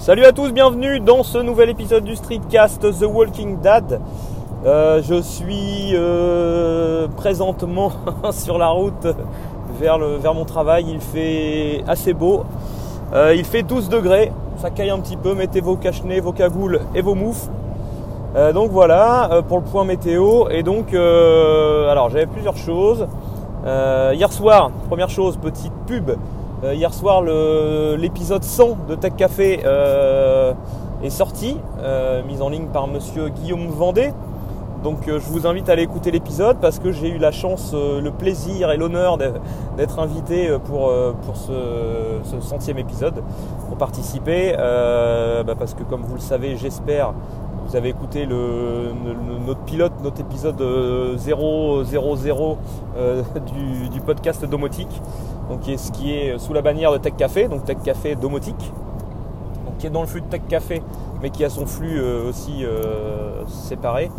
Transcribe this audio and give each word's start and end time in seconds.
Salut 0.00 0.24
à 0.24 0.32
tous, 0.32 0.50
bienvenue 0.50 0.98
dans 0.98 1.22
ce 1.22 1.36
nouvel 1.36 1.68
épisode 1.68 2.04
du 2.04 2.16
Streetcast 2.16 2.80
The 2.80 3.04
Walking 3.04 3.60
Dad. 3.60 4.00
Euh, 4.64 5.02
je 5.02 5.20
suis 5.20 5.90
euh, 5.92 7.06
présentement 7.18 7.92
sur 8.30 8.56
la 8.56 8.68
route 8.68 9.06
vers, 9.78 9.98
mon 10.34 10.46
travail. 10.46 10.86
Il 10.88 11.00
fait 11.00 11.84
assez 11.86 12.14
beau. 12.14 12.44
Euh, 13.12 13.34
il 13.36 13.44
fait 13.44 13.62
12 13.62 13.90
degrés. 13.90 14.32
Ça 14.56 14.70
caille 14.70 14.88
un 14.88 15.00
petit 15.00 15.18
peu. 15.18 15.34
Mettez 15.34 15.60
vos 15.60 15.76
cache-nez, 15.76 16.20
vos 16.20 16.32
cagoules 16.32 16.80
et 16.94 17.02
vos 17.02 17.14
moufles. 17.14 17.50
donc 18.54 18.70
voilà 18.70 19.42
pour 19.48 19.58
le 19.58 19.64
point 19.64 19.84
météo. 19.84 20.48
Et 20.48 20.62
donc, 20.62 20.94
alors 20.94 22.08
j'avais 22.08 22.26
plusieurs 22.26 22.56
choses. 22.56 23.06
hier 23.66 24.32
soir, 24.32 24.70
première 24.88 25.10
chose, 25.10 25.36
petite 25.36 25.74
pub. 25.86 26.12
Euh, 26.62 26.74
hier 26.74 26.92
soir, 26.92 27.22
l'épisode 27.22 28.44
100 28.44 28.76
de 28.86 28.94
Tech 28.94 29.14
Café 29.16 29.60
euh, 29.64 30.52
est 31.02 31.08
sorti, 31.08 31.56
euh, 31.78 32.22
mis 32.24 32.42
en 32.42 32.50
ligne 32.50 32.66
par 32.66 32.86
monsieur 32.86 33.30
Guillaume 33.30 33.68
Vendée. 33.68 34.12
Donc 34.84 35.04
je 35.06 35.30
vous 35.30 35.46
invite 35.46 35.70
à 35.70 35.72
aller 35.72 35.82
écouter 35.82 36.10
l'épisode 36.10 36.58
parce 36.58 36.78
que 36.78 36.92
j'ai 36.92 37.08
eu 37.08 37.18
la 37.18 37.32
chance, 37.32 37.74
le 37.74 38.10
plaisir 38.10 38.70
et 38.70 38.78
l'honneur 38.78 39.18
d'être 39.18 39.98
invité 39.98 40.48
pour, 40.64 40.90
pour 41.22 41.36
ce, 41.36 42.40
centième 42.40 42.78
épisode, 42.78 43.22
pour 43.68 43.76
participer. 43.76 44.54
Bah, 44.56 45.54
parce 45.58 45.74
que 45.74 45.82
comme 45.82 46.00
vous 46.00 46.14
le 46.14 46.20
savez, 46.20 46.56
j'espère, 46.56 47.12
vous 47.66 47.76
avez 47.76 47.90
écouté 47.90 48.24
le, 48.24 48.92
notre 49.46 49.60
pilote, 49.60 49.92
notre 50.02 50.22
épisode 50.22 50.56
000 50.56 51.16
du, 53.52 53.88
du 53.90 54.00
podcast 54.00 54.46
Domotique 54.46 55.02
donc 55.50 55.62
qui 55.62 55.72
est, 55.72 55.76
ce 55.76 55.90
qui 55.90 56.14
est 56.14 56.38
sous 56.38 56.52
la 56.54 56.62
bannière 56.62 56.92
de 56.92 56.98
Tech 56.98 57.14
Café, 57.16 57.48
donc 57.48 57.64
Tech 57.64 57.78
Café 57.82 58.14
domotique, 58.14 58.72
donc 59.66 59.78
qui 59.78 59.88
est 59.88 59.90
dans 59.90 60.00
le 60.00 60.06
flux 60.06 60.20
de 60.20 60.26
Tech 60.26 60.42
Café, 60.48 60.80
mais 61.20 61.30
qui 61.30 61.44
a 61.44 61.50
son 61.50 61.66
flux 61.66 61.98
euh, 61.98 62.28
aussi 62.28 62.64
euh, 62.64 63.44
séparé. 63.48 64.12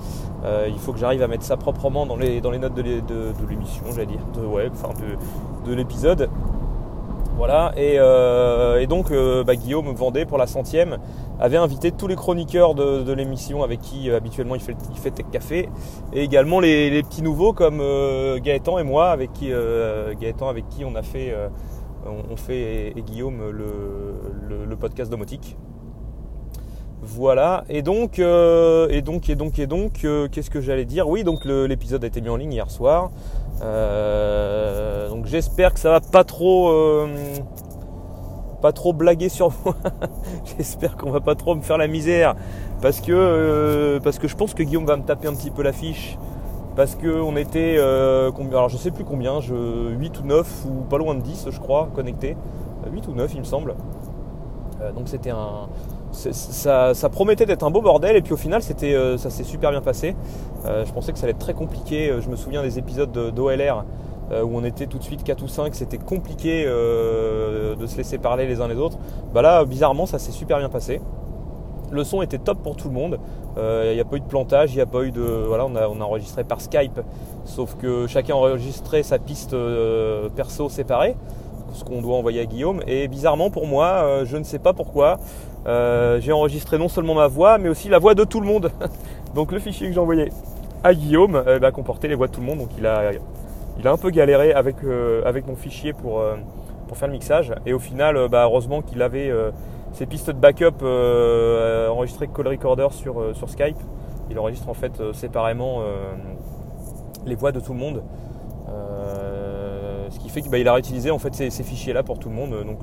Euh, 0.43 0.67
il 0.67 0.77
faut 0.77 0.91
que 0.91 0.99
j'arrive 0.99 1.23
à 1.23 1.27
mettre 1.27 1.43
ça 1.43 1.55
proprement 1.55 2.05
dans 2.05 2.17
les, 2.17 2.41
dans 2.41 2.51
les 2.51 2.59
notes 2.59 2.73
de 2.73 2.83
l'émission, 3.49 3.83
j'allais 3.91 4.07
dire, 4.07 4.19
de, 4.35 4.45
ouais, 4.45 4.69
enfin 4.73 4.89
de, 5.65 5.73
l'épisode. 5.73 6.29
Voilà, 7.41 7.73
et, 7.75 8.85
donc 8.85 9.11
bah, 9.11 9.55
Guillaume 9.55 9.91
Vendée 9.95 10.25
pour 10.25 10.37
la 10.37 10.45
centième 10.45 10.99
avait 11.41 11.57
invité 11.57 11.91
tous 11.91 12.05
les 12.07 12.15
chroniqueurs 12.15 12.75
de, 12.75 13.11
l'émission 13.11 13.63
avec 13.63 13.81
qui 13.81 14.09
euh, 14.09 14.17
habituellement 14.17 14.53
il 14.53 14.61
fait, 14.61 14.75
il 14.91 14.97
fait 14.97 15.09
Tech 15.09 15.25
Café 15.31 15.67
et 16.13 16.21
également 16.23 16.59
les, 16.59 17.01
petits 17.01 17.23
nouveaux 17.23 17.51
comme 17.51 17.79
euh, 17.81 18.39
Gaëtan 18.39 18.77
et 18.77 18.83
moi 18.83 19.09
avec 19.09 19.33
qui 19.33 19.51
euh, 19.51 20.13
Gaëtan 20.13 20.49
avec 20.49 20.69
qui 20.69 20.85
on 20.85 20.93
a 20.95 21.01
fait 21.01 21.35
on, 22.05 22.35
fait 22.35 22.93
et, 22.95 23.01
Guillaume 23.01 23.49
le, 23.49 24.75
podcast 24.75 25.11
domotique. 25.11 25.57
Voilà, 27.01 27.63
et 27.67 27.81
donc, 27.81 28.19
et 28.19 29.01
donc, 29.01 29.29
et 29.29 29.35
donc, 29.35 29.57
et 29.59 29.67
donc, 29.67 30.05
qu'est-ce 30.31 30.49
que 30.49 30.61
j'allais 30.61 30.85
dire? 30.85 31.09
Oui, 31.09 31.23
donc 31.23 31.45
l'épisode 31.45 32.03
a 32.03 32.07
été 32.07 32.21
mis 32.21 32.29
en 32.29 32.35
ligne 32.35 32.53
hier 32.53 32.69
soir. 32.69 33.09
donc 33.59 35.25
j'espère 35.25 35.73
que 35.73 35.79
ça 35.79 35.89
va 35.89 35.99
pas 35.99 36.23
trop 36.23 36.69
pas 38.61 38.71
trop 38.71 38.93
blaguer 38.93 39.27
sur 39.27 39.51
moi. 39.65 39.75
J'espère 40.57 40.95
qu'on 40.95 41.11
va 41.11 41.19
pas 41.19 41.35
trop 41.35 41.55
me 41.55 41.61
faire 41.61 41.77
la 41.77 41.87
misère. 41.87 42.35
Parce 42.81 43.01
que, 43.01 43.11
euh, 43.11 43.99
parce 43.99 44.19
que 44.19 44.27
je 44.27 44.35
pense 44.35 44.53
que 44.53 44.63
Guillaume 44.63 44.85
va 44.85 44.95
me 44.95 45.03
taper 45.03 45.27
un 45.27 45.33
petit 45.33 45.51
peu 45.51 45.63
l'affiche. 45.63 46.17
Parce 46.75 46.95
qu'on 46.95 47.35
était, 47.35 47.75
euh, 47.77 48.31
combien, 48.31 48.57
alors 48.57 48.69
je 48.69 48.77
sais 48.77 48.91
plus 48.91 49.03
combien, 49.03 49.41
je, 49.41 49.53
8 49.89 50.19
ou 50.21 50.23
9 50.23 50.65
ou 50.67 50.83
pas 50.83 50.97
loin 50.97 51.15
de 51.15 51.21
10 51.21 51.47
je 51.49 51.59
crois, 51.59 51.89
connectés. 51.93 52.37
8 52.89 53.07
ou 53.09 53.13
9 53.13 53.31
il 53.33 53.39
me 53.39 53.45
semble. 53.45 53.75
Euh, 54.81 54.93
donc 54.93 55.09
c'était 55.09 55.31
un... 55.31 55.67
Ça, 56.11 57.09
promettait 57.09 57.45
d'être 57.45 57.63
un 57.63 57.71
beau 57.71 57.81
bordel 57.81 58.15
et 58.15 58.21
puis 58.21 58.33
au 58.33 58.37
final 58.37 58.61
c'était, 58.61 58.95
ça 59.17 59.29
s'est 59.29 59.43
super 59.43 59.71
bien 59.71 59.81
passé. 59.81 60.15
je 60.65 60.91
pensais 60.91 61.11
que 61.11 61.17
ça 61.17 61.25
allait 61.25 61.31
être 61.31 61.39
très 61.39 61.53
compliqué. 61.53 62.13
Je 62.19 62.29
me 62.29 62.35
souviens 62.35 62.61
des 62.61 62.77
épisodes 62.77 63.11
d'OLR 63.11 63.85
euh, 64.31 64.43
où 64.43 64.57
on 64.57 64.63
était 64.63 64.87
tout 64.87 64.97
de 64.97 65.03
suite 65.03 65.23
4 65.23 65.43
ou 65.43 65.47
5, 65.47 65.75
c'était 65.75 65.97
compliqué 65.97 66.63
euh, 66.65 67.75
de 67.75 67.85
se 67.85 67.97
laisser 67.97 68.17
parler 68.17 68.47
les 68.47 68.61
uns 68.61 68.67
les 68.67 68.77
autres. 68.77 68.97
Bah 69.33 69.41
là, 69.41 69.65
bizarrement, 69.65 70.05
ça 70.05 70.19
s'est 70.19 70.31
super 70.31 70.59
bien 70.59 70.69
passé. 70.69 71.01
Le 71.91 72.05
son 72.05 72.21
était 72.21 72.37
top 72.37 72.63
pour 72.63 72.77
tout 72.77 72.87
le 72.87 72.93
monde. 72.93 73.19
Euh, 73.57 73.89
il 73.91 73.95
n'y 73.95 73.99
a 73.99 74.05
pas 74.05 74.15
eu 74.15 74.21
de 74.21 74.25
plantage, 74.25 74.71
il 74.71 74.75
n'y 74.75 74.81
a 74.81 74.85
pas 74.85 75.03
eu 75.03 75.11
de. 75.11 75.21
Voilà, 75.21 75.65
on 75.65 75.75
a, 75.75 76.05
enregistré 76.05 76.45
par 76.45 76.61
Skype, 76.61 77.01
sauf 77.43 77.75
que 77.75 78.07
chacun 78.07 78.35
enregistrait 78.35 79.03
sa 79.03 79.19
piste 79.19 79.53
perso 80.33 80.69
séparée, 80.69 81.17
ce 81.73 81.83
qu'on 81.83 82.01
doit 82.01 82.15
envoyer 82.15 82.39
à 82.39 82.45
Guillaume. 82.45 82.81
Et 82.87 83.09
bizarrement 83.09 83.49
pour 83.49 83.67
moi, 83.67 84.23
je 84.23 84.37
ne 84.37 84.43
sais 84.43 84.59
pas 84.59 84.71
pourquoi, 84.71 85.17
j'ai 85.65 86.31
enregistré 86.31 86.77
non 86.77 86.89
seulement 86.89 87.13
ma 87.13 87.27
voix, 87.27 87.57
mais 87.57 87.69
aussi 87.69 87.89
la 87.89 87.99
voix 87.99 88.15
de 88.15 88.23
tout 88.23 88.39
le 88.39 88.47
monde. 88.47 88.71
donc 89.35 89.51
le 89.51 89.59
fichier 89.59 89.87
que 89.87 89.93
j'ai 89.93 89.99
envoyé 89.99 90.31
à 90.83 90.93
Guillaume 90.93 91.43
bah, 91.61 91.71
comportait 91.71 92.07
les 92.07 92.15
voix 92.15 92.27
de 92.27 92.31
tout 92.31 92.41
le 92.41 92.47
monde. 92.47 92.59
Donc 92.59 92.69
il 92.77 92.85
a 92.85 93.11
il 93.81 93.87
a 93.87 93.91
un 93.91 93.97
peu 93.97 94.11
galéré 94.11 94.53
avec, 94.53 94.75
euh, 94.83 95.23
avec 95.25 95.47
mon 95.47 95.55
fichier 95.55 95.91
pour, 95.93 96.19
euh, 96.19 96.35
pour 96.87 96.97
faire 96.97 97.07
le 97.07 97.13
mixage. 97.13 97.53
Et 97.65 97.73
au 97.73 97.79
final, 97.79 98.15
euh, 98.15 98.27
bah, 98.27 98.43
heureusement 98.43 98.81
qu'il 98.81 99.01
avait 99.01 99.31
ses 99.93 100.05
pistes 100.05 100.29
de 100.29 100.37
backup 100.37 100.83
enregistrées 101.89 102.27
call 102.27 102.47
recorder 102.47 102.87
sur, 102.91 103.35
sur 103.35 103.49
Skype. 103.49 103.77
Il 104.29 104.39
enregistre 104.39 104.69
en 104.69 104.73
fait 104.73 105.01
séparément 105.13 105.81
les 107.25 107.35
voix 107.35 107.51
de 107.51 107.59
tout 107.59 107.73
le 107.73 107.79
monde. 107.79 108.03
Fait 110.31 110.41
qu'il 110.41 110.51
bah, 110.51 110.57
a 110.65 110.73
réutilisé 110.73 111.11
en 111.11 111.19
fait 111.19 111.35
ces, 111.35 111.63
fichiers 111.63 111.93
là 111.93 112.03
pour 112.03 112.19
tout 112.19 112.29
le 112.29 112.35
monde. 112.35 112.51
Donc 112.65 112.79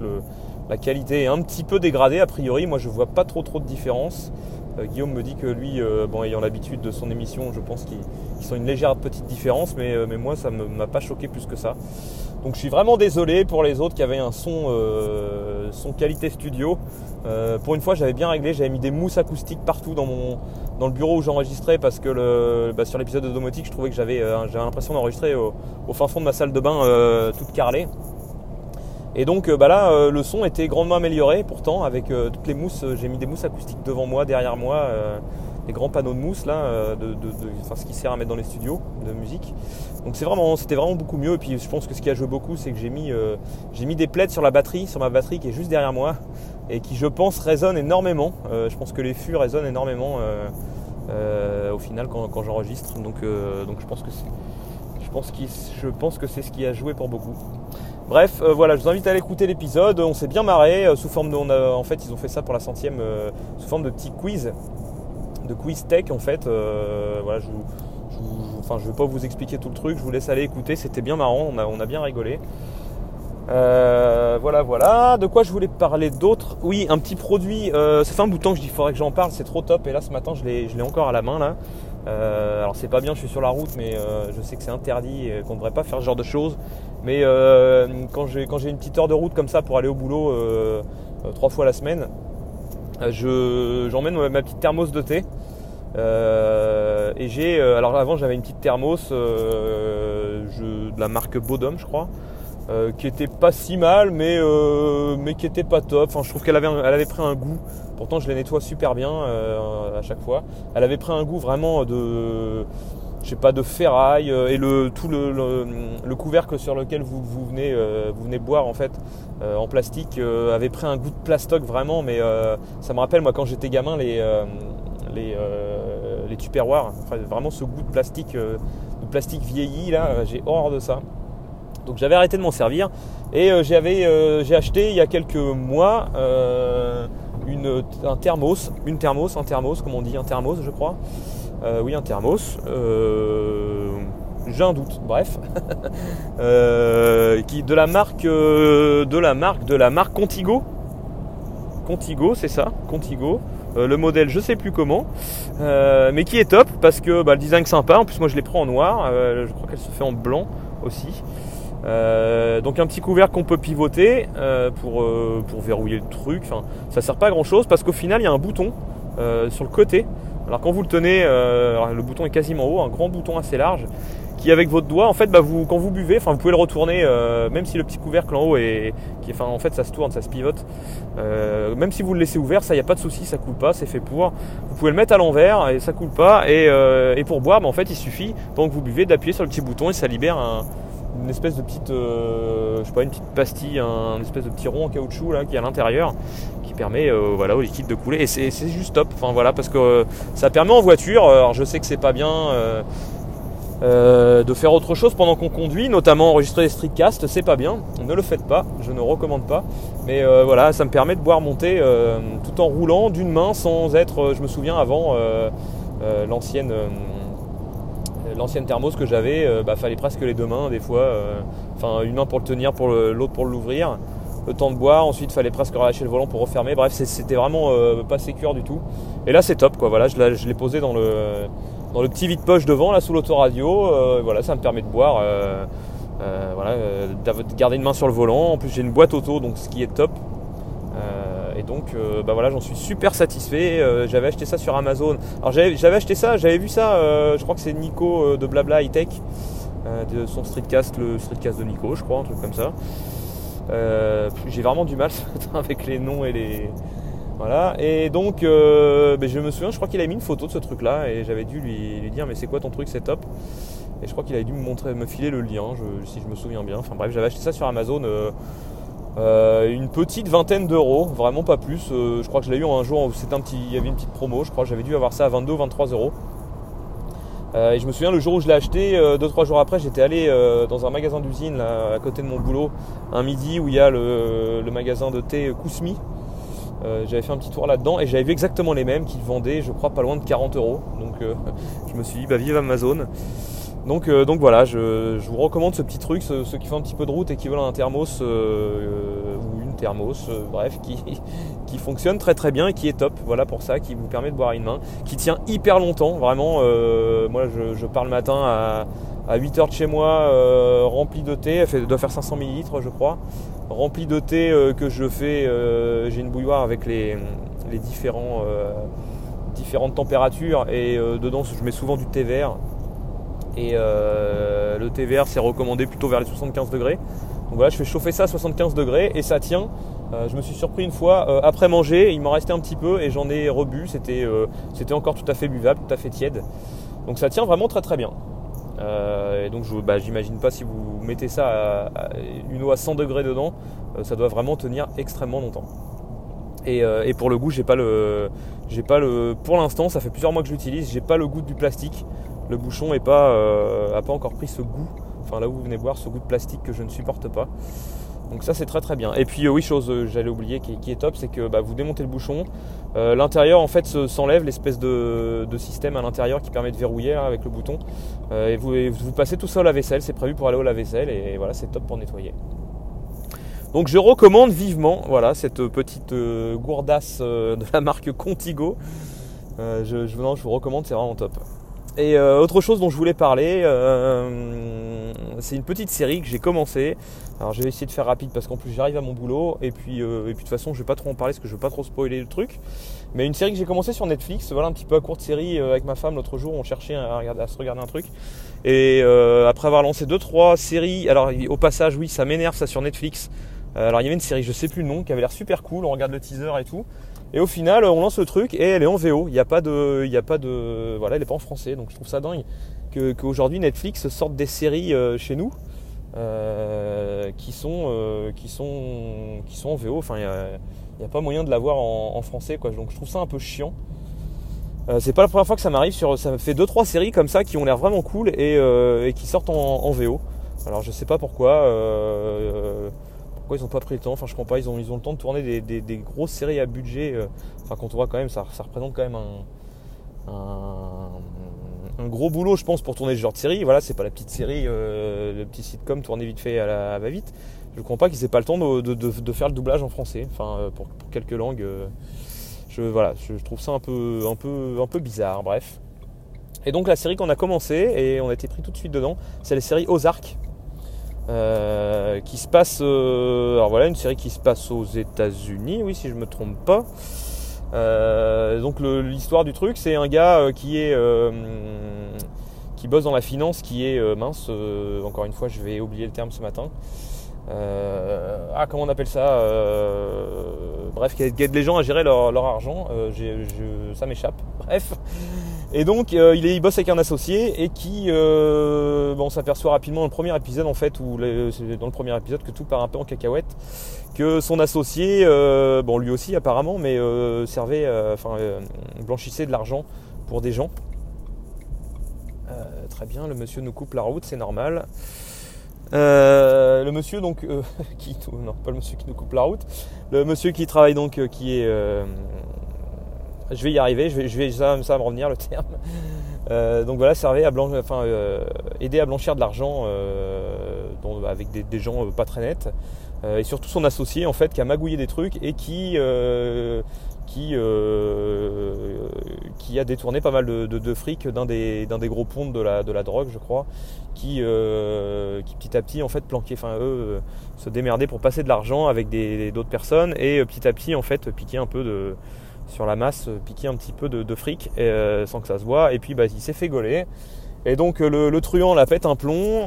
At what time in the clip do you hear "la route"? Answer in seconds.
83.40-83.70, 503.92-504.24, 509.32-509.62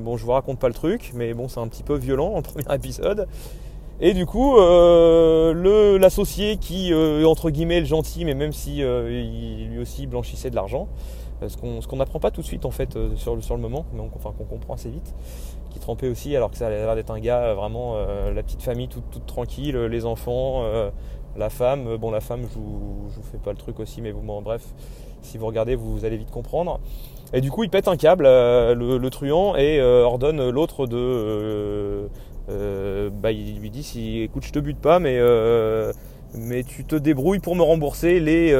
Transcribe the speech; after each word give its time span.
bon, 0.00 0.16
je 0.16 0.24
vous 0.24 0.32
raconte 0.32 0.58
pas 0.58 0.68
le 0.68 0.74
truc, 0.74 1.12
mais 1.14 1.34
bon, 1.34 1.48
c'est 1.48 1.60
un 1.60 1.68
petit 1.68 1.82
peu 1.82 1.96
violent 1.96 2.34
en 2.34 2.42
premier 2.42 2.64
épisode. 2.74 3.26
Et 4.00 4.14
du 4.14 4.26
coup, 4.26 4.56
l'associé 4.56 6.56
qui 6.56 6.92
entre 7.24 7.50
guillemets 7.50 7.80
le 7.80 7.86
gentil, 7.86 8.24
mais 8.24 8.34
même 8.34 8.52
si 8.52 8.78
il, 8.78 9.68
lui 9.70 9.78
aussi 9.78 10.06
blanchissait 10.06 10.50
de 10.50 10.56
l'argent, 10.56 10.88
ce 11.48 11.86
qu'on 11.86 11.96
n'apprend 11.96 12.20
pas 12.20 12.30
tout 12.30 12.42
de 12.42 12.46
suite 12.46 12.64
en 12.64 12.70
fait 12.70 12.96
euh, 12.96 13.16
sur, 13.16 13.34
le 13.34 13.60
moment, 13.60 13.86
mais 13.92 14.00
enfin 14.00 14.32
qu'on 14.36 14.44
comprend 14.44 14.74
assez 14.74 14.90
vite, 14.90 15.14
qui 15.70 15.78
trempait 15.78 16.08
aussi 16.08 16.36
alors 16.36 16.50
que 16.50 16.56
ça 16.56 16.66
a 16.66 16.70
l'air 16.70 16.94
d'être 16.94 17.10
un 17.10 17.20
gars 17.20 17.42
euh, 17.42 17.54
vraiment 17.54 17.94
euh, 17.94 18.32
la 18.32 18.42
petite 18.42 18.62
famille 18.62 18.88
toute, 18.88 19.26
tranquille, 19.26 19.76
les 19.76 20.06
enfants, 20.06 20.64
la 21.36 21.50
femme. 21.50 21.96
Bon 21.96 22.10
la 22.10 22.20
femme 22.20 22.42
je 22.42 22.54
vous, 22.58 23.08
vous 23.08 23.22
fais 23.30 23.38
pas 23.38 23.50
le 23.50 23.56
truc 23.56 23.80
aussi, 23.80 24.00
mais 24.00 24.12
bon, 24.12 24.42
bref, 24.42 24.64
si 25.22 25.38
vous 25.38 25.46
regardez 25.46 25.74
vous, 25.74 26.04
allez 26.04 26.16
vite 26.16 26.30
comprendre. 26.30 26.80
Et 27.32 27.40
du 27.40 27.50
coup 27.50 27.64
il 27.64 27.70
pète 27.70 27.88
un 27.88 27.96
câble, 27.96 28.24
le, 28.24 29.08
truand, 29.08 29.56
et 29.56 29.80
ordonne 29.80 30.50
l'autre 30.50 30.86
de... 30.86 32.08
bah, 32.48 33.32
il 33.32 33.60
lui 33.60 33.70
dit 33.70 33.82
si 33.82 34.20
écoute 34.22 34.44
je 34.44 34.52
te 34.52 34.58
bute 34.58 34.78
pas 34.78 34.98
mais, 34.98 35.20
mais 36.34 36.64
tu 36.64 36.84
te 36.84 36.96
débrouilles 36.96 37.38
pour 37.38 37.54
me 37.54 37.62
rembourser 37.62 38.18
les 38.18 38.52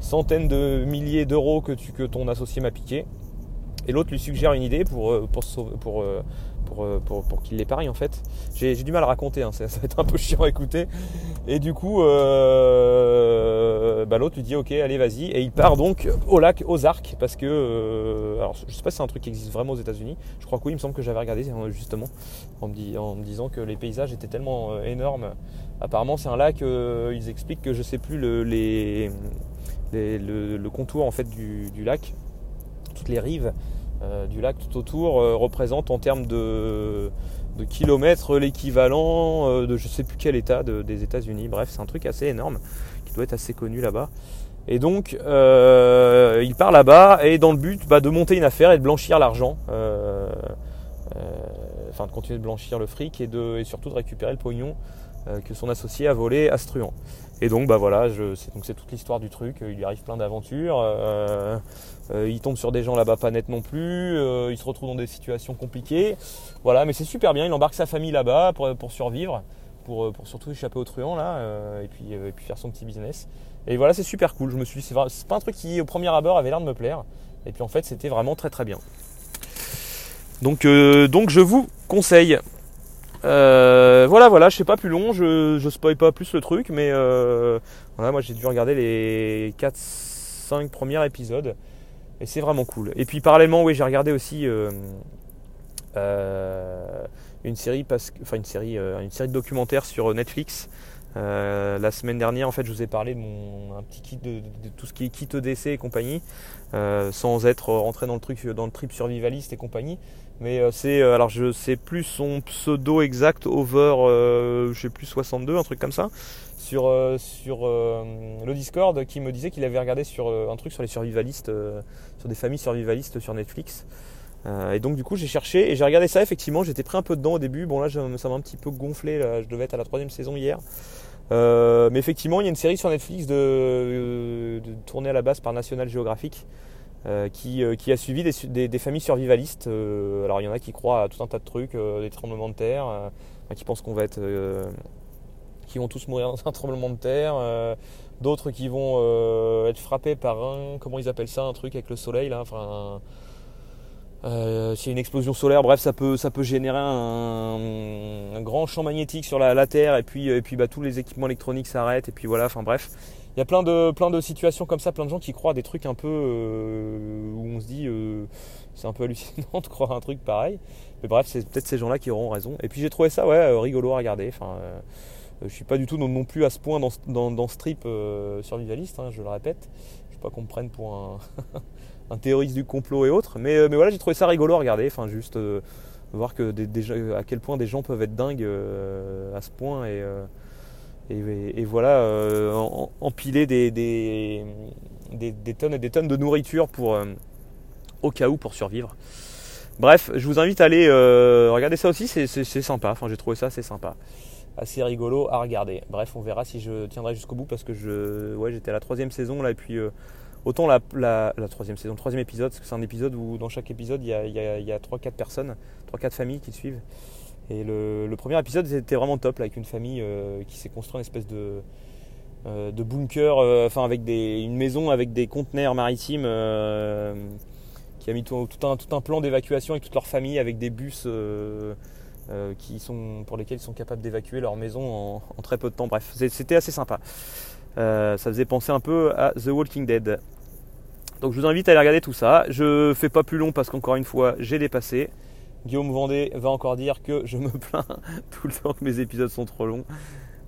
centaines 0.00 0.48
de 0.48 0.84
milliers 0.84 1.26
d'euros 1.26 1.60
que, 1.60 1.72
que 1.72 2.02
ton 2.04 2.28
associé 2.28 2.62
m'a 2.62 2.70
piqué. 2.70 3.04
Et 3.88 3.92
l'autre 3.92 4.10
lui 4.10 4.18
suggère 4.18 4.52
une 4.52 4.62
idée 4.62 4.84
pour, 4.84 5.12
euh, 5.12 5.28
pour, 5.80 6.04
pour, 6.68 6.84
euh, 6.84 6.96
euh, 6.96 6.98
pour, 7.00 7.24
pour, 7.24 7.42
qu'il 7.42 7.58
l'épargne 7.58 7.88
en 7.88 7.94
fait. 7.94 8.22
J'ai 8.54 8.74
du 8.76 8.92
mal 8.92 9.02
à 9.02 9.06
raconter, 9.06 9.42
hein, 9.42 9.50
ça, 9.52 9.66
va 9.66 9.78
être 9.84 9.98
un 9.98 10.04
peu 10.04 10.16
chiant 10.16 10.42
à 10.42 10.48
écouter. 10.48 10.86
Et 11.46 11.58
du 11.58 11.74
coup, 11.74 11.98
bah, 11.98 12.04
l'autre 14.18 14.36
lui 14.36 14.42
dit 14.42 14.56
ok, 14.56 14.72
allez, 14.72 14.98
vas-y. 14.98 15.24
Et 15.26 15.40
il 15.40 15.50
part 15.50 15.76
donc 15.76 16.08
au 16.26 16.38
lac 16.40 16.62
Ozark 16.66 17.16
parce 17.18 17.36
que, 17.36 18.36
alors 18.38 18.54
je 18.66 18.72
sais 18.72 18.82
pas 18.82 18.90
si 18.90 18.98
c'est 18.98 19.02
un 19.02 19.06
truc 19.06 19.22
qui 19.22 19.28
existe 19.30 19.52
vraiment 19.52 19.72
aux 19.72 19.76
États-Unis. 19.76 20.16
Je 20.40 20.46
crois 20.46 20.58
que 20.58 20.64
oui, 20.64 20.72
il 20.72 20.76
me 20.76 20.80
semble 20.80 20.94
que 20.94 21.02
j'avais 21.02 21.18
regardé 21.18 21.44
justement 21.70 22.06
en 22.60 22.68
me, 22.68 22.98
en 22.98 23.14
me, 23.14 23.24
disant 23.24 23.48
que 23.48 23.60
les 23.60 23.76
paysages 23.76 24.12
étaient 24.12 24.26
tellement 24.28 24.80
énormes. 24.82 25.34
Apparemment, 25.80 26.16
c'est 26.16 26.28
un 26.28 26.36
lac, 26.36 26.60
ils 26.60 27.28
expliquent 27.28 27.62
que 27.62 27.72
je 27.72 27.82
sais 27.82 27.98
plus 27.98 28.18
le, 28.18 28.42
les 28.44 29.10
le, 29.92 30.68
contour 30.68 31.04
en 31.04 31.10
fait 31.10 31.28
du, 31.28 31.84
lac, 31.84 32.14
toutes 32.94 33.08
les 33.08 33.20
rives 33.20 33.46
euh, 33.46 33.52
du 34.30 34.40
lac 34.40 34.56
tout 34.58 34.78
autour 34.78 35.20
euh, 35.20 35.34
représentent 35.36 35.90
en 35.90 35.98
termes 35.98 36.26
de, 36.26 37.10
kilomètres 37.68 38.38
l'équivalent 38.38 39.48
euh, 39.48 39.66
de 39.66 39.76
je 39.76 39.88
sais 39.88 40.04
plus 40.04 40.16
quel 40.16 40.36
état 40.36 40.62
des 40.62 41.02
États-Unis. 41.02 41.48
Bref, 41.48 41.68
c'est 41.70 41.80
un 41.80 41.86
truc 41.86 42.06
assez 42.06 42.26
énorme 42.26 42.58
qui 43.04 43.14
doit 43.14 43.24
être 43.24 43.32
assez 43.32 43.54
connu 43.54 43.80
là-bas. 43.80 44.08
Et 44.68 44.78
donc, 44.78 45.12
il 45.12 46.54
part 46.54 46.70
là-bas 46.72 47.20
et 47.24 47.38
dans 47.38 47.52
le 47.52 47.58
but 47.58 47.88
bah, 47.88 48.00
de 48.00 48.10
monter 48.10 48.36
une 48.36 48.44
affaire 48.44 48.70
et 48.70 48.78
de 48.78 48.82
blanchir 48.82 49.18
l'argent. 49.18 49.56
enfin, 51.90 52.06
de 52.06 52.12
continuer 52.12 52.38
de 52.38 52.44
blanchir 52.44 52.78
le 52.78 52.86
fric 52.86 53.20
et, 53.20 53.28
et 53.58 53.64
surtout 53.64 53.88
de 53.88 53.94
récupérer 53.94 54.30
le 54.32 54.38
pognon 54.38 54.76
que 55.44 55.54
son 55.54 55.68
associé 55.68 56.08
a 56.08 56.14
volé 56.14 56.48
à 56.48 56.58
Struan. 56.58 56.92
Et 57.40 57.48
donc 57.48 57.68
bah 57.68 57.76
voilà, 57.76 58.08
c'est 58.62 58.74
toute 58.74 58.90
l'histoire 58.90 59.20
du 59.20 59.30
truc. 59.30 59.56
Il 59.60 59.68
lui 59.68 59.84
arrive 59.84 60.02
plein 60.02 60.16
d'aventures. 60.16 60.80
Euh, 60.80 61.58
euh, 62.10 62.28
il 62.28 62.40
tombe 62.40 62.56
sur 62.56 62.72
des 62.72 62.82
gens 62.82 62.96
là-bas 62.96 63.16
pas 63.16 63.30
nets 63.30 63.48
non 63.48 63.62
plus. 63.62 64.16
Euh, 64.18 64.50
il 64.50 64.58
se 64.58 64.64
retrouve 64.64 64.88
dans 64.88 64.96
des 64.96 65.06
situations 65.06 65.54
compliquées. 65.54 66.16
Voilà, 66.64 66.84
mais 66.84 66.92
c'est 66.92 67.04
super 67.04 67.34
bien. 67.34 67.46
Il 67.46 67.52
embarque 67.52 67.74
sa 67.74 67.86
famille 67.86 68.10
là-bas 68.10 68.52
pour, 68.52 68.90
survivre, 68.90 69.42
pour, 69.84 70.12
surtout 70.24 70.50
échapper 70.50 70.78
aux 70.78 70.84
truands 70.84 71.14
là, 71.14 71.80
et 71.82 71.88
puis 71.88 72.12
et 72.12 72.32
puis 72.32 72.44
faire 72.44 72.58
son 72.58 72.70
petit 72.70 72.84
business. 72.84 73.28
Et 73.68 73.76
voilà, 73.76 73.94
c'est 73.94 74.02
super 74.02 74.34
cool. 74.34 74.50
Je 74.50 74.56
me 74.56 74.64
suis, 74.64 74.82
c'est 74.82 74.94
pas 74.94 75.36
un 75.36 75.40
truc 75.40 75.54
qui 75.54 75.80
au 75.80 75.84
premier 75.84 76.08
abord 76.08 76.38
avait 76.38 76.50
l'air 76.50 76.60
de 76.60 76.66
me 76.66 76.74
plaire. 76.74 77.04
Et 77.46 77.52
puis 77.52 77.62
en 77.62 77.68
fait, 77.68 77.84
c'était 77.84 78.08
vraiment 78.08 78.34
très 78.34 78.50
très 78.50 78.64
bien. 78.64 78.78
Donc 80.42 80.66
donc 80.66 81.30
je 81.30 81.40
vous 81.40 81.68
conseille. 81.86 82.38
Euh, 83.24 84.06
voilà, 84.08 84.28
voilà, 84.28 84.48
je 84.48 84.56
sais 84.56 84.64
pas 84.64 84.76
plus 84.76 84.88
long, 84.88 85.12
je, 85.12 85.58
je 85.58 85.68
spoil 85.68 85.96
pas 85.96 86.12
plus 86.12 86.32
le 86.32 86.40
truc, 86.40 86.70
mais 86.70 86.90
euh, 86.92 87.58
voilà, 87.96 88.12
moi 88.12 88.20
j'ai 88.20 88.34
dû 88.34 88.46
regarder 88.46 88.74
les 88.74 89.54
4-5 89.58 90.68
premiers 90.68 91.04
épisodes 91.04 91.56
et 92.20 92.26
c'est 92.26 92.40
vraiment 92.40 92.64
cool. 92.64 92.92
Et 92.96 93.04
puis 93.04 93.20
parallèlement, 93.20 93.64
oui, 93.64 93.74
j'ai 93.74 93.84
regardé 93.84 94.12
aussi 94.12 94.46
euh, 94.46 94.70
une 97.44 97.56
série, 97.56 97.84
une 98.32 98.44
série, 98.44 98.76
une 98.76 99.10
série 99.10 99.28
de 99.28 99.32
documentaires 99.34 99.84
sur 99.84 100.14
Netflix. 100.14 100.68
la 101.16 101.90
semaine 101.90 102.18
dernière, 102.18 102.46
en 102.46 102.52
fait, 102.52 102.64
je 102.64 102.72
vous 102.72 102.82
ai 102.82 102.86
parlé 102.86 103.14
de 103.14 103.20
mon 103.20 103.82
petit 103.82 104.00
kit 104.00 104.16
de, 104.16 104.42
tout 104.76 104.86
ce 104.86 104.92
qui 104.92 105.06
est 105.06 105.08
kit 105.08 105.28
EDC 105.32 105.66
et 105.66 105.78
compagnie, 105.78 106.22
sans 107.10 107.46
être 107.46 107.72
rentré 107.72 108.06
dans 108.06 108.14
le 108.14 108.20
truc, 108.20 108.46
dans 108.46 108.66
le 108.66 108.72
trip 108.72 108.92
survivaliste 108.92 109.52
et 109.52 109.56
compagnie. 109.56 109.98
Mais 110.40 110.60
c'est 110.70 111.02
alors 111.02 111.28
je 111.28 111.50
sais 111.50 111.76
plus 111.76 112.04
son 112.04 112.40
pseudo 112.42 113.02
exact 113.02 113.46
over 113.46 113.94
je 114.72 114.80
sais 114.80 114.88
plus 114.88 115.06
62 115.06 115.56
un 115.56 115.62
truc 115.64 115.80
comme 115.80 115.92
ça 115.92 116.10
sur 116.58 116.92
sur 117.18 117.66
le 117.66 118.54
Discord 118.54 119.04
qui 119.04 119.20
me 119.20 119.32
disait 119.32 119.50
qu'il 119.50 119.64
avait 119.64 119.80
regardé 119.80 120.04
sur 120.04 120.28
un 120.28 120.56
truc 120.56 120.72
sur 120.72 120.82
les 120.82 120.88
survivalistes 120.88 121.50
sur 122.18 122.28
des 122.28 122.34
familles 122.36 122.58
survivalistes 122.58 123.18
sur 123.18 123.34
Netflix. 123.34 123.84
et 124.72 124.78
donc 124.78 124.94
du 124.94 125.02
coup 125.02 125.16
j'ai 125.16 125.26
cherché 125.26 125.72
et 125.72 125.76
j'ai 125.76 125.84
regardé 125.84 126.06
ça 126.06 126.22
effectivement 126.22 126.62
j'étais 126.62 126.84
pris 126.84 126.96
un 126.98 127.02
peu 127.02 127.16
dedans 127.16 127.32
au 127.32 127.38
début. 127.40 127.66
Bon 127.66 127.80
là 127.80 127.88
ça 127.90 128.28
m'a 128.28 128.34
un 128.36 128.40
petit 128.40 128.56
peu 128.56 128.70
gonflé 128.70 129.20
je 129.42 129.48
devais 129.48 129.64
être 129.64 129.74
à 129.74 129.78
la 129.78 129.84
troisième 129.84 130.10
saison 130.10 130.36
hier. 130.36 130.58
Euh, 131.30 131.90
mais 131.92 131.98
effectivement, 131.98 132.40
il 132.40 132.44
y 132.44 132.46
a 132.46 132.50
une 132.50 132.56
série 132.56 132.76
sur 132.76 132.90
Netflix 132.90 133.26
de, 133.26 134.62
tournée 134.86 135.10
à 135.10 135.12
la 135.12 135.22
base 135.22 135.40
par 135.40 135.52
National 135.52 135.88
Geographic 135.88 136.46
euh, 137.08 137.28
qui, 137.28 137.64
euh, 137.64 137.74
qui, 137.74 137.90
a 137.90 137.96
suivi 137.96 138.22
des, 138.22 138.78
familles 138.78 139.00
survivalistes. 139.00 139.66
alors 139.66 140.40
il 140.40 140.44
y 140.44 140.48
en 140.48 140.52
a 140.52 140.58
qui 140.58 140.72
croient 140.72 141.04
à 141.04 141.08
tout 141.08 141.22
un 141.22 141.26
tas 141.26 141.38
de 141.38 141.44
trucs, 141.44 141.72
des 141.72 142.10
tremblements 142.10 142.48
de 142.48 142.54
terre, 142.54 143.10
qui 143.54 143.64
pensent 143.64 143.80
qu'on 143.80 143.94
va 143.94 144.04
être, 144.04 144.20
qui 145.66 145.78
vont 145.78 145.88
tous 145.88 146.06
mourir 146.08 146.28
dans 146.28 146.48
un 146.48 146.52
tremblement 146.52 146.90
de 146.90 146.96
terre, 146.96 147.34
d'autres 148.20 148.50
qui 148.50 148.68
vont 148.68 149.66
être 149.66 149.78
frappés 149.78 150.16
par 150.16 150.42
un, 150.42 150.78
comment 150.78 150.98
ils 150.98 151.08
appellent 151.08 151.28
ça, 151.28 151.44
un 151.44 151.52
truc 151.52 151.74
avec 151.74 151.88
le 151.90 151.96
soleil 151.96 152.28
là, 152.28 152.40
enfin. 152.40 153.00
Euh, 154.24 154.74
a 154.74 154.90
une 154.90 154.98
explosion 154.98 155.32
solaire, 155.32 155.62
bref, 155.62 155.78
ça 155.78 155.92
peut, 155.92 156.16
ça 156.16 156.32
peut 156.32 156.42
générer 156.42 156.78
un, 156.78 158.40
grand 158.42 158.66
champ 158.66 158.82
magnétique 158.82 159.24
sur 159.24 159.38
la, 159.38 159.66
Terre 159.68 159.96
et 159.96 160.02
puis, 160.02 160.28
et 160.28 160.42
puis 160.42 160.56
bah, 160.56 160.66
tous 160.66 160.82
les 160.82 160.98
équipements 160.98 161.26
électroniques 161.26 161.68
s'arrêtent 161.68 162.08
et 162.08 162.12
puis 162.12 162.26
voilà, 162.26 162.46
enfin 162.46 162.62
bref. 162.62 162.90
Il 163.38 163.40
y 163.40 163.42
a 163.42 163.44
plein 163.44 163.62
de, 163.62 163.92
plein 163.92 164.10
de 164.10 164.20
situations 164.20 164.66
comme 164.66 164.80
ça, 164.80 164.90
plein 164.90 165.04
de 165.04 165.10
gens 165.10 165.20
qui 165.20 165.32
croient 165.32 165.52
à 165.52 165.54
des 165.54 165.62
trucs 165.62 165.86
un 165.86 165.94
peu 165.94 166.08
euh, 166.08 167.32
où 167.36 167.46
on 167.46 167.60
se 167.60 167.66
dit 167.66 167.86
euh, 167.86 168.24
c'est 168.74 168.88
un 168.88 168.92
peu 168.92 169.04
hallucinant 169.04 169.60
de 169.62 169.68
croire 169.68 169.92
un 169.92 170.00
truc 170.00 170.18
pareil. 170.24 170.58
Mais 171.02 171.08
bref, 171.08 171.26
c'est 171.28 171.48
peut-être 171.48 171.68
ces 171.68 171.78
gens-là 171.78 171.98
qui 171.98 172.10
auront 172.10 172.30
raison. 172.30 172.56
Et 172.62 172.68
puis 172.68 172.80
j'ai 172.80 172.90
trouvé 172.90 173.10
ça 173.10 173.26
ouais, 173.26 173.58
rigolo 173.60 173.92
à 173.92 173.98
regarder. 173.98 174.28
Enfin, 174.28 174.58
je 175.42 175.48
suis 175.48 175.64
pas 175.64 175.78
du 175.78 175.86
tout 175.86 175.96
non, 175.96 176.24
plus 176.24 176.44
à 176.44 176.50
ce 176.50 176.58
point 176.58 176.80
dans, 176.80 176.90
dans, 177.06 177.30
dans 177.30 177.46
ce 177.46 177.56
trip 177.56 177.86
survivaliste, 178.42 178.98
hein, 178.98 179.10
je 179.10 179.22
le 179.22 179.28
répète. 179.28 179.68
Je 180.10 180.16
ne 180.16 180.20
pas 180.20 180.30
qu'on 180.30 180.42
me 180.42 180.48
prenne 180.48 180.68
pour 180.68 180.94
un. 180.94 181.18
un 182.10 182.18
théoriste 182.18 182.54
du 182.54 182.64
complot 182.64 183.06
et 183.06 183.10
autres. 183.10 183.38
Mais, 183.38 183.56
euh, 183.56 183.68
mais 183.68 183.76
voilà, 183.76 183.90
j'ai 183.90 183.98
trouvé 183.98 184.14
ça 184.14 184.26
rigolo 184.26 184.54
à 184.54 184.58
regarder. 184.58 184.86
Enfin, 184.86 185.08
juste 185.08 185.36
euh, 185.36 185.60
voir 186.12 186.34
que 186.34 186.52
à 187.14 187.22
quel 187.24 187.40
point 187.40 187.56
des 187.56 187.66
gens 187.66 187.82
peuvent 187.82 188.02
être 188.02 188.14
dingues 188.14 188.42
euh, 188.42 189.36
à 189.36 189.40
ce 189.40 189.50
point 189.50 189.86
et, 189.86 190.02
et, 191.10 191.64
voilà, 191.64 192.52
empiler 193.00 193.46
des, 193.46 194.44
tonnes 195.58 195.74
et 195.74 195.78
des 195.78 195.90
tonnes 195.90 196.08
de 196.08 196.16
nourriture 196.16 196.68
pour, 196.68 196.98
au 198.02 198.10
cas 198.10 198.28
où 198.28 198.36
pour 198.36 198.54
survivre. 198.54 198.96
Bref, 199.78 200.10
je 200.14 200.26
vous 200.26 200.38
invite 200.38 200.60
à 200.60 200.64
aller 200.64 200.88
regarder 200.88 201.76
ça 201.76 201.88
aussi, 201.88 202.08
c'est 202.08 202.44
sympa. 202.62 202.90
Enfin, 202.90 203.08
j'ai 203.08 203.16
trouvé 203.16 203.36
ça 203.36 203.46
assez 203.46 203.62
sympa 203.62 203.96
assez 204.60 204.82
rigolo 204.82 205.28
à 205.30 205.38
regarder. 205.38 205.84
Bref, 205.88 206.16
on 206.16 206.20
verra 206.20 206.44
si 206.44 206.58
je 206.58 206.86
tiendrai 206.86 207.14
jusqu'au 207.14 207.36
bout 207.36 207.44
parce 207.44 207.62
que 207.62 207.72
j'étais 208.50 208.70
à 208.70 208.72
la 208.72 208.80
troisième 208.80 209.12
saison 209.12 209.40
là 209.40 209.52
et 209.52 209.54
puis 209.54 209.78
Autant 210.44 210.66
la, 210.66 210.80
troisième 211.50 211.76
saison, 211.76 211.94
troisième 211.94 212.20
épisode, 212.20 212.50
parce 212.50 212.60
que 212.60 212.66
c'est 212.66 212.74
un 212.74 212.82
épisode 212.82 213.14
où 213.14 213.38
dans 213.38 213.48
chaque 213.48 213.70
épisode 213.70 214.02
il 214.02 214.08
y 214.08 214.14
a, 214.14 214.24
il 214.24 214.66
3-4 214.66 215.10
personnes, 215.10 215.56
3-4 215.92 216.10
familles 216.10 216.40
qui 216.40 216.52
suivent. 216.52 216.80
Et 217.50 217.64
le, 217.64 218.14
premier 218.16 218.38
épisode 218.38 218.70
était 218.72 218.96
vraiment 218.96 219.16
top, 219.16 219.40
avec 219.40 219.56
une 219.56 219.64
famille 219.64 220.00
euh, 220.02 220.42
qui 220.46 220.56
s'est 220.58 220.68
construit 220.68 220.98
une 220.98 221.00
espèce 221.00 221.26
de, 221.26 221.62
euh, 222.46 222.72
bunker, 222.72 223.38
euh, 223.38 223.66
enfin 223.66 223.84
avec 223.84 224.04
des, 224.04 224.42
une 224.42 224.56
maison 224.56 224.90
avec 224.90 225.12
des 225.12 225.26
conteneurs 225.26 225.74
maritimes, 225.74 226.22
qui 228.00 228.10
a 228.10 228.12
mis 228.12 228.22
tout, 228.22 228.48
un, 228.62 228.76
tout 228.76 228.94
un, 228.94 229.00
plan 229.00 229.20
d'évacuation 229.20 229.74
avec 229.74 229.82
toute 229.82 229.94
leur 229.94 230.06
famille, 230.06 230.38
avec 230.38 230.58
des 230.58 230.70
bus 230.70 231.08
qui 232.58 232.78
sont, 232.78 233.24
pour 233.26 233.38
lesquels 233.38 233.58
ils 233.58 233.62
sont 233.62 233.72
capables 233.72 234.02
d'évacuer 234.02 234.40
leur 234.40 234.56
maison 234.56 235.22
en, 235.36 235.42
très 235.42 235.56
peu 235.56 235.70
de 235.70 235.74
temps. 235.74 235.86
Bref, 235.86 236.12
c'était 236.14 236.56
assez 236.56 236.72
sympa. 236.72 237.00
ça 237.76 238.18
faisait 238.18 238.44
penser 238.44 238.72
un 238.72 238.80
peu 238.80 239.12
à 239.16 239.32
The 239.32 239.48
Walking 239.48 239.86
Dead. 239.86 240.20
Donc 241.22 241.32
je 241.32 241.40
vous 241.40 241.46
invite 241.46 241.68
à 241.68 241.72
aller 241.72 241.80
regarder 241.80 242.02
tout 242.02 242.12
ça. 242.12 242.44
Je 242.50 242.92
fais 242.94 243.08
pas 243.08 243.22
plus 243.22 243.38
long 243.38 243.52
parce 243.52 243.70
qu'encore 243.70 243.96
une 243.96 244.04
fois, 244.04 244.34
j'ai 244.38 244.58
dépassé. 244.58 245.08
Guillaume 245.66 245.90
Vendée 245.92 246.32
va 246.34 246.50
encore 246.50 246.76
dire 246.76 247.02
que 247.02 247.22
je 247.26 247.36
me 247.36 247.50
plains 247.58 247.86
tout 248.30 248.48
le 248.48 248.52
temps 248.52 248.72
que 248.72 248.84
mes 248.84 249.00
épisodes 249.00 249.30
sont 249.30 249.44
trop 249.44 249.66
longs. 249.66 249.84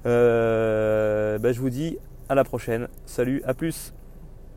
Euh, 0.06 1.38
bah, 1.38 1.52
je 1.52 1.60
vous 1.60 1.70
dis 1.70 1.98
à 2.28 2.34
la 2.34 2.44
prochaine. 2.44 2.88
Salut, 3.06 3.42
à 3.44 3.54
plus 3.54 3.92